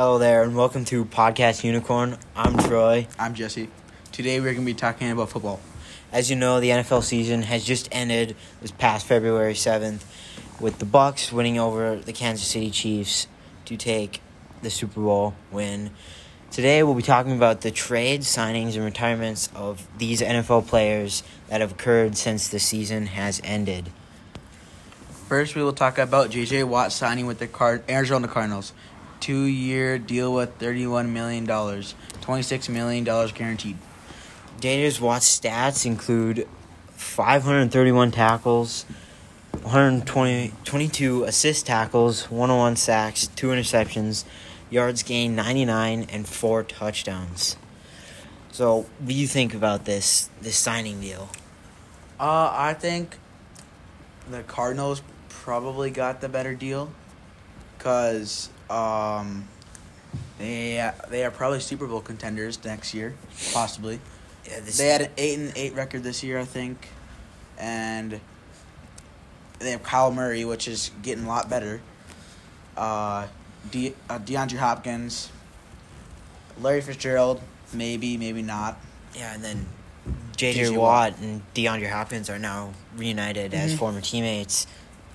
[0.00, 2.16] Hello there, and welcome to Podcast Unicorn.
[2.34, 3.06] I'm Troy.
[3.18, 3.68] I'm Jesse.
[4.12, 5.60] Today we're going to be talking about football.
[6.10, 10.02] As you know, the NFL season has just ended this past February 7th
[10.58, 13.26] with the Bucks winning over the Kansas City Chiefs
[13.66, 14.22] to take
[14.62, 15.90] the Super Bowl win.
[16.50, 21.60] Today we'll be talking about the trades, signings, and retirements of these NFL players that
[21.60, 23.90] have occurred since the season has ended.
[25.28, 26.64] First, we will talk about J.J.
[26.64, 28.72] Watt signing with the Card- Arizona Cardinals.
[29.20, 33.76] Two year deal with $31 million, $26 million guaranteed.
[34.60, 35.00] J.J.
[35.00, 36.48] Watt's stats include
[36.92, 38.84] 531 tackles,
[39.62, 44.24] 120, 22 assist tackles, 101 sacks, two interceptions,
[44.68, 47.56] yards gained 99, and four touchdowns.
[48.52, 51.30] So, what do you think about this this signing deal?
[52.18, 53.16] Uh, I think
[54.30, 56.92] the Cardinals probably got the better deal
[57.78, 59.48] because um,
[60.38, 63.14] they they are probably Super Bowl contenders next year,
[63.52, 64.00] possibly.
[64.48, 66.88] Yeah, this, They had an eight and eight record this year, I think,
[67.58, 68.20] and
[69.58, 71.80] they have Kyler Murray, which is getting a lot better.
[72.76, 73.26] Uh,
[73.70, 75.28] De- uh, DeAndre Hopkins,
[76.58, 77.42] Larry Fitzgerald,
[77.74, 78.80] maybe, maybe not.
[79.14, 79.66] yeah, and then
[80.36, 80.70] J.J.
[80.70, 83.78] Watt and DeAndre Hopkins are now reunited as Mhm.
[83.78, 84.66] former teammates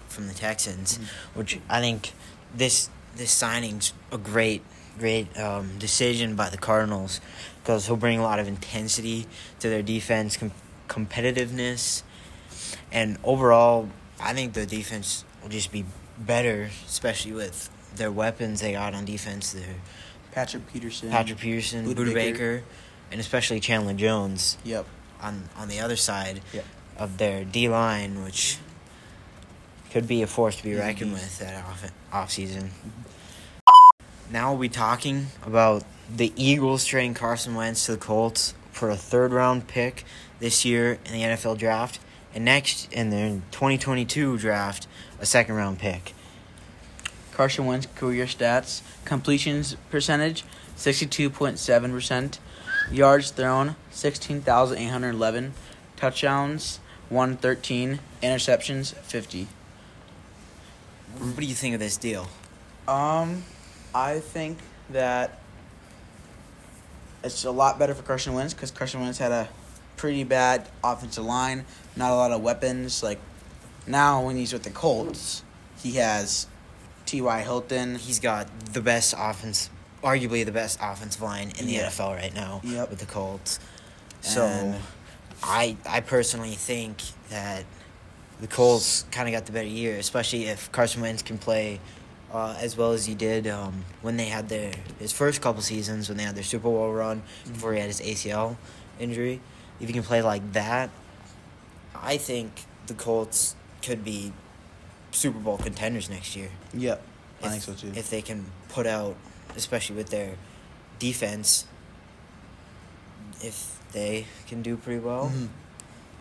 [0.10, 1.06] from the Texans, Mhm.
[1.34, 2.12] which I think
[2.54, 4.62] this this signing's a great
[4.98, 7.20] great um, decision by the Cardinals
[7.62, 9.26] because he'll bring a lot of intensity
[9.60, 10.52] to their defense, com-
[10.88, 12.04] competitiveness,
[12.92, 13.90] and overall,
[14.22, 15.84] I think the defense will just be
[16.18, 19.52] better, especially with their weapons they got on defense.
[19.52, 19.76] Their
[20.32, 21.10] Patrick Peterson.
[21.10, 22.14] Patrick Peterson, Budda.
[22.14, 22.64] Baker,
[23.12, 24.86] and especially Chandler Jones Yep.
[25.22, 26.66] on on the other side Yep.
[26.98, 28.58] of their D line, which
[29.96, 31.14] could be a force to be reckoned Mhm.
[31.14, 32.70] with that off off season.
[34.30, 38.98] Now we'll be talking about the Eagles trading Carson Wentz to the Colts for a
[38.98, 40.04] third round pick
[40.42, 42.00] this year in the NFL draft,
[42.34, 44.86] and next in the 2022 draft,
[45.22, 46.14] a second round pick.
[47.32, 50.44] Carson Wentz career stats: completions percentage,
[50.76, 52.40] sixty-two point seven percent,
[52.92, 55.54] yards thrown, sixteen thousand eight hundred eleven,
[55.96, 59.48] touchdowns, one thirteen, interceptions, fifty.
[61.20, 62.28] What do you think of this deal?
[62.88, 63.44] Um,
[63.94, 64.58] I think
[64.92, 65.40] that
[67.24, 69.50] it's a lot better for Carson Wentz because Carson Wentz had a
[69.98, 71.66] pretty bad offensive line,
[71.96, 73.02] not a lot of weapons.
[73.02, 73.20] Like
[73.88, 75.44] now, when he's with the Colts,
[75.82, 76.48] he has
[77.06, 77.42] T.Y.
[77.42, 77.96] Hilton.
[77.96, 79.70] He's got the best offense,
[80.04, 81.88] arguably the best offensive line in the Yeah.
[81.88, 82.90] NFL right now Yep.
[82.92, 83.60] with the Colts.
[84.22, 84.82] So, And-
[85.44, 86.98] I I personally think
[87.30, 87.66] that
[88.42, 91.80] the Colts kind of got the better year, especially if Carson Wentz can play
[92.34, 96.10] uh, as well as he did um, when they had their his first couple seasons
[96.10, 98.58] when they had their Super Bowl run before he had his ACL
[99.00, 99.40] injury.
[99.80, 100.90] If he can play like that,
[101.96, 102.52] I think
[102.88, 104.34] the Colts could be
[105.12, 107.02] Super Bowl contenders next year Yep,
[107.42, 107.94] I if- think so too.
[107.98, 109.16] If they can put out,
[109.56, 110.36] especially with their
[111.00, 111.66] defense,
[113.42, 115.48] if they can do pretty well, Mhm.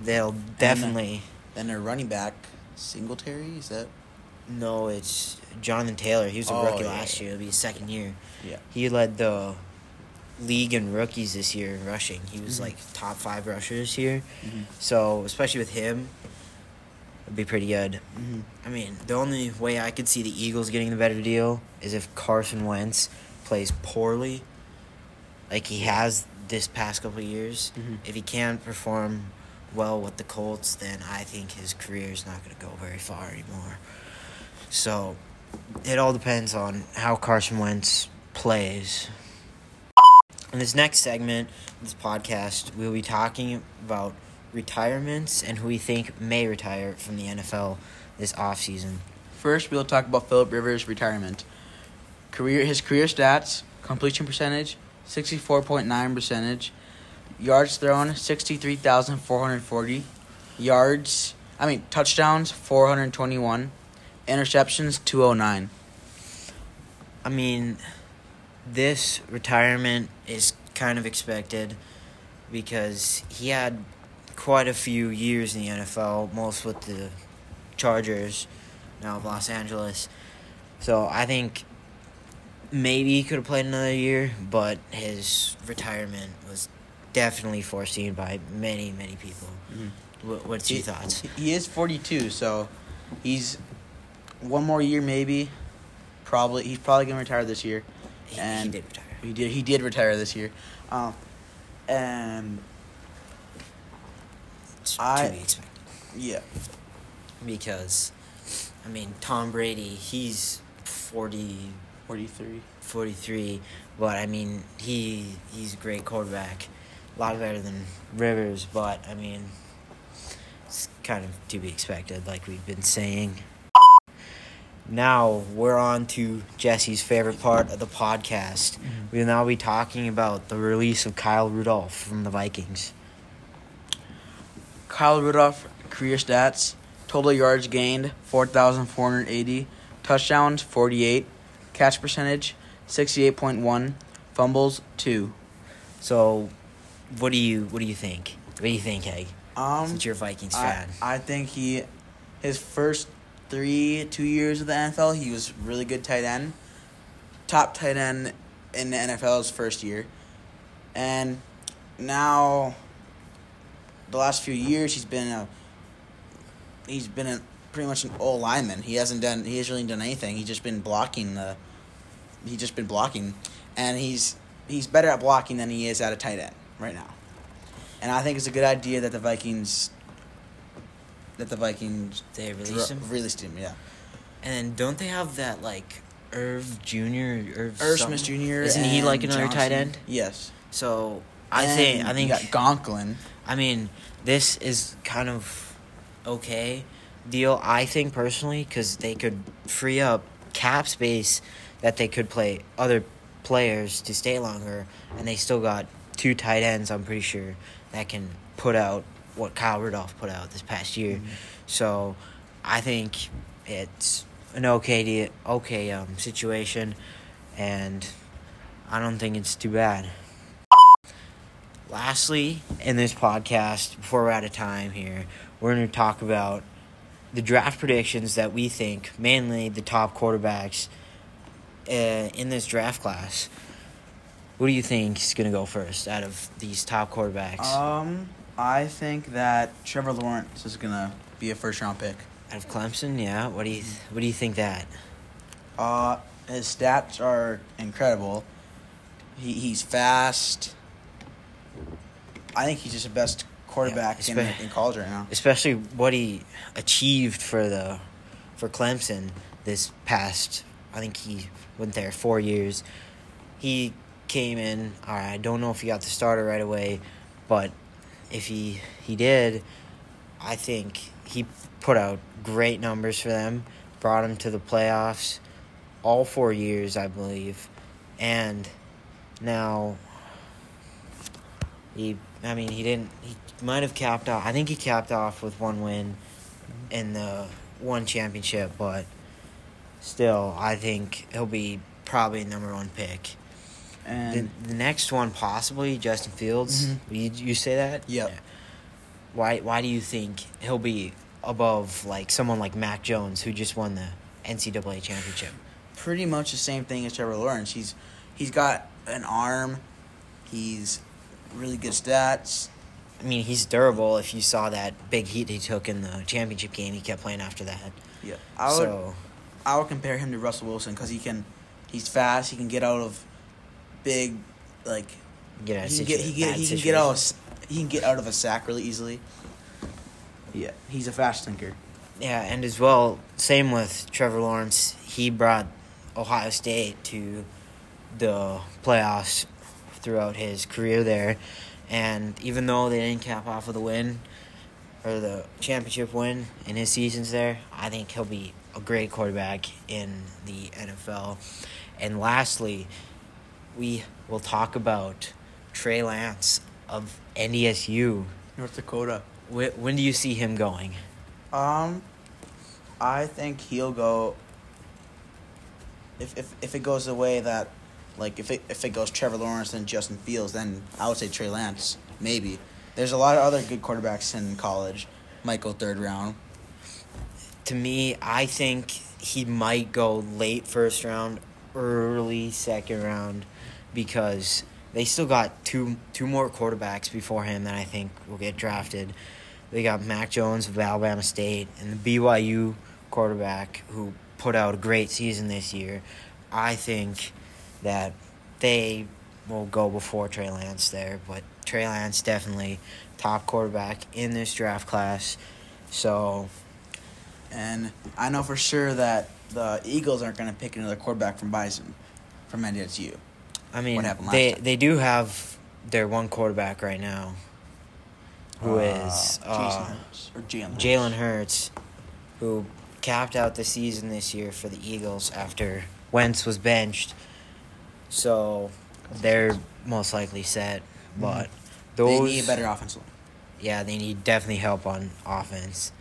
[0.00, 1.22] they'll definitely.
[1.54, 2.34] Then their running back,
[2.76, 3.86] Singletary, is that?
[4.48, 6.28] No, it's Jonathan Taylor.
[6.28, 7.22] He was a Oh, rookie yeah, last yeah.
[7.22, 7.32] year.
[7.32, 8.14] It'll be his second year.
[8.46, 8.58] Yeah.
[8.72, 9.54] He led the
[10.40, 12.20] league in rookies this year in rushing.
[12.30, 12.62] He was Mhm.
[12.62, 14.22] like top five rushers here.
[14.44, 14.62] Mm-hmm.
[14.80, 16.08] So especially with him,
[17.26, 18.00] it'd be pretty good.
[18.18, 18.40] Mm-hmm.
[18.66, 21.94] I mean, the only way I could see the Eagles getting the better deal is
[21.94, 23.08] if Carson Wentz
[23.44, 24.42] plays poorly,
[25.50, 27.72] like he has this past couple of years.
[27.78, 27.98] Mhm.
[28.04, 29.26] If he can't perform
[29.74, 32.98] well with the Colts, then I think his career is not going to go very
[32.98, 33.78] far anymore.
[34.70, 35.16] So,
[35.84, 39.08] it all depends on how Carson Wentz plays.
[40.52, 41.48] In this next segment
[41.82, 44.14] this podcast, we'll be talking about
[44.52, 47.76] retirements and who we think may retire from the NFL
[48.18, 48.98] this offseason.
[49.36, 51.44] First, we'll talk about Philip Rivers' retirement.
[52.30, 56.72] Career, his career stats: completion percentage, sixty-four point nine percentage,
[57.38, 60.04] yards thrown, sixty-three thousand four hundred forty,
[60.58, 61.34] yards.
[61.58, 63.70] I mean touchdowns, four hundred twenty-one,
[64.26, 65.70] interceptions, two hundred nine.
[67.24, 67.78] I mean,
[68.70, 71.74] this retirement is kind of expected
[72.52, 73.82] because he had
[74.36, 77.08] quite a few years in the NFL, most with the
[77.76, 78.46] Chargers,
[79.02, 80.08] now of Los Angeles.
[80.80, 81.64] So I think
[82.70, 86.68] maybe he could have played another year, but his retirement was
[87.18, 89.48] definitely foreseen by many, many people.
[90.22, 91.22] What, what's your He- thoughts?
[91.36, 92.68] He is forty-two, so
[93.22, 93.56] he's
[94.42, 95.48] one more year maybe.
[96.26, 97.82] Probably he's probably gonna retire this year.
[98.26, 99.04] He, he And- did retire.
[99.22, 99.50] He did.
[99.52, 100.50] He did retire this year,
[100.90, 101.14] um,
[101.88, 102.58] and
[104.82, 105.70] It's I- to be expected
[106.16, 106.40] yeah,
[107.44, 108.12] because,
[108.84, 111.70] I mean, Tom Brady, he's 40,
[112.06, 112.60] forty three.
[112.82, 113.60] 43,
[113.98, 116.68] but I mean, he he's a great quarterback,
[117.16, 117.84] a lot better than
[118.16, 119.44] Rivers, but I mean,
[120.66, 123.36] it's kind of to be expected, like we've been saying.
[124.86, 128.76] Now we're on to Jesse's favorite part of the podcast.
[128.76, 129.06] Mm-hmm.
[129.12, 132.92] We'll now be talking about the release of Kyle Rudolph from the Vikings.
[134.88, 136.74] Kyle Rudolph career stats:
[137.08, 139.66] total yards gained four thousand four hundred eighty,
[140.02, 141.26] touchdowns forty eight,
[141.72, 142.54] catch percentage
[142.86, 143.94] sixty eight point one,
[144.34, 145.32] fumbles two.
[146.00, 146.50] So,
[147.18, 148.36] what do you what do you think?
[148.54, 149.26] What do you think, Egg?
[149.56, 151.82] Um, Since you're a Vikings I, fan, I think he,
[152.42, 153.08] his first
[153.50, 156.52] three two years of the NFL, he was really good tight end,
[157.46, 158.32] top tight end
[158.72, 160.06] in the NFL's first year,
[160.94, 161.40] and
[161.98, 162.74] now.
[164.10, 165.48] The last few years, he's been a.
[166.86, 167.40] He's been a
[167.72, 168.82] pretty much an old lineman.
[168.82, 169.44] He hasn't done.
[169.44, 170.36] He hasn't really done anything.
[170.36, 171.56] He's just been blocking the.
[172.44, 173.34] He's just been blocking,
[173.76, 174.36] and he's
[174.68, 177.06] he's better at blocking than he is at a tight end right now.
[178.02, 179.90] And I think it's a good idea that the Vikings.
[181.38, 183.00] That the Vikings they dro- released him.
[183.08, 183.72] released him, yeah.
[184.42, 187.98] And don't they have that like Irv Junior, Irv, Irv?
[188.00, 188.62] Smith Jr.
[188.62, 189.98] Isn't he like another tight end?
[190.06, 190.52] Yes.
[190.70, 193.16] So I And think I you think got Conklin.
[193.46, 193.88] I mean
[194.24, 195.76] this is kind of
[196.26, 196.84] okay
[197.28, 197.58] deal.
[197.64, 200.22] I think personally because they could free up
[200.52, 201.40] cap space
[201.80, 203.02] that they could play other
[203.42, 204.86] players to stay longer,
[205.18, 205.86] and they still got
[206.16, 206.90] two tight ends.
[206.90, 207.56] I'm pretty sure
[207.92, 209.04] that can put out
[209.36, 211.20] what Kyle Rudolph put out this past year.
[211.66, 212.16] So
[212.64, 213.28] I think
[213.66, 214.24] it's
[214.54, 216.94] an okay de- okay um, situation,
[217.56, 218.06] and
[218.90, 220.08] I don't think it's too bad.
[221.90, 225.26] Lastly, in this podcast, before we're out of time here,
[225.60, 226.62] we're going to talk about
[227.32, 230.88] the draft predictions that we think, mainly the top quarterbacks
[231.88, 233.48] uh, in this draft class.
[234.58, 237.64] What do you think is going to go first out of these top quarterbacks?
[237.74, 242.14] Um, I think that Trevor Lawrence is gonna be a first round pick.
[242.52, 243.48] out of Clemson, yeah.
[243.48, 244.86] What do you What do you think that?
[245.76, 246.18] Uh,
[246.48, 248.44] his stats are incredible.
[249.38, 250.74] He he's fast.
[252.54, 255.26] I think he's just the best quarterback Yeah, in, in college right now.
[255.32, 256.42] especially what he
[256.76, 257.98] achieved for the
[258.56, 259.30] for Clemson
[259.64, 260.62] this past.
[260.94, 262.84] I think he went there four years.
[263.58, 263.92] He
[264.28, 264.92] came in.
[265.06, 267.00] I don't know if he got the starter right away,
[267.48, 267.70] but
[268.30, 269.62] if he he did,
[270.40, 271.46] I think he
[271.80, 273.64] put out great numbers for them.
[274.00, 275.38] Brought him to the playoffs,
[276.02, 277.68] all four years, I believe,
[278.18, 278.68] and
[279.40, 279.96] now
[281.96, 282.16] he.
[282.42, 283.10] I mean, he didn't.
[283.22, 284.44] He might have capped off.
[284.44, 286.16] I think he capped off with one win
[286.90, 287.46] in the
[287.80, 289.06] one championship, but
[290.00, 293.36] still, I think he'll be probably number one pick.
[294.04, 296.86] The, And the next one, possibly Justin Fields.
[296.86, 296.98] Mhm.
[297.10, 298.04] You you say that?
[298.08, 298.28] Yep.
[298.28, 298.34] Yeah.
[299.34, 301.12] Why Why do you think he'll be
[301.42, 304.08] above like someone like Mac Jones who just won the
[304.44, 305.52] NCAA championship?
[305.96, 307.72] pretty much the same thing as Trevor Lawrence.
[307.72, 307.94] He's
[308.34, 309.78] he's got an arm.
[310.50, 311.00] He's
[311.54, 312.68] really good stats.
[313.20, 314.18] I mean, he's durable.
[314.18, 317.40] If you saw that big heat he took in the championship game, he kept playing
[317.40, 317.92] after that.
[318.22, 319.14] Yeah, I would so
[319.64, 321.44] I would compare him to Russell Wilson because he can,
[321.90, 322.50] he's fast.
[322.50, 323.24] He can get out of
[324.04, 324.36] big,
[324.84, 325.06] like
[325.64, 327.34] get out of he can get he get he can get out of, situations.
[327.62, 329.18] s- he can get out of a sack really easily.
[330.52, 331.72] Yeah, he's a fast thinker.
[332.20, 334.94] Yeah, and as well, same with Trevor Lawrence.
[335.04, 335.66] He brought
[336.16, 337.44] Ohio State to
[338.18, 339.46] the playoffs
[339.96, 341.36] throughout his career there,
[341.90, 344.20] and even though they didn't cap off with a win
[345.04, 349.66] or the championship win in his seasons there, I think he'll be a great quarterback
[349.88, 351.36] in the NFL.
[351.98, 352.86] And lastly,
[353.76, 355.32] we will talk about
[355.72, 358.24] Trey Lance of NDSU.
[358.56, 359.22] North Dakota.
[359.50, 360.94] Wh- When do you see him going?
[361.52, 362.02] Um,
[363.00, 364.36] I think he'll go.
[366.20, 367.68] If if if it goes the way that,
[368.18, 371.28] like if it if it goes Trevor Lawrence and Justin Fields, then I would say
[371.28, 372.58] Trey Lance maybe.
[372.94, 375.08] There's a lot of other good quarterbacks in college.
[375.42, 376.36] Might go third round.
[377.64, 381.40] to me, I think he might go late first round,
[381.74, 383.44] early second round,
[383.92, 384.62] because
[384.92, 389.12] they still got two two more quarterbacks before him that I think will get drafted.
[389.70, 392.74] They got Mac Jones of Alabama State and the BYU
[393.10, 396.02] quarterback who put out a great season this year.
[396.52, 397.32] I think
[397.82, 398.12] that
[398.60, 399.06] they
[399.48, 401.20] will go before Trey Lance there.
[401.26, 402.78] But Trey Lance definitely
[403.18, 405.36] top quarterback in this draft class.
[405.90, 406.48] So
[407.50, 411.50] And I know for sure that the Eagles aren't going to pick another quarterback from
[411.50, 411.94] Bison,
[412.48, 413.16] from NDSU.
[413.72, 414.62] I mean, they time?
[414.62, 415.56] they do have
[415.90, 417.34] their one quarterback right now,
[418.60, 420.78] who is Jason uh, Hurts or Jalen.
[420.78, 421.70] Jalen Hurts,
[422.40, 422.64] who
[423.00, 427.14] capped out the season this year for the Eagles after Wentz was benched.
[428.08, 428.70] So
[429.12, 430.82] they're most likely set,
[431.18, 431.50] but
[431.96, 432.24] those Mm-hmm.
[432.26, 433.10] They need a better offensive line.
[433.60, 435.92] yeah, they need definitely help on offense.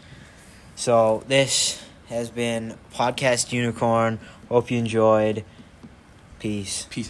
[0.75, 1.83] So this
[2.13, 4.19] has been podcast unicorn.
[4.49, 5.43] Hope you enjoyed.
[6.39, 6.87] Peace.
[6.89, 7.01] Peace.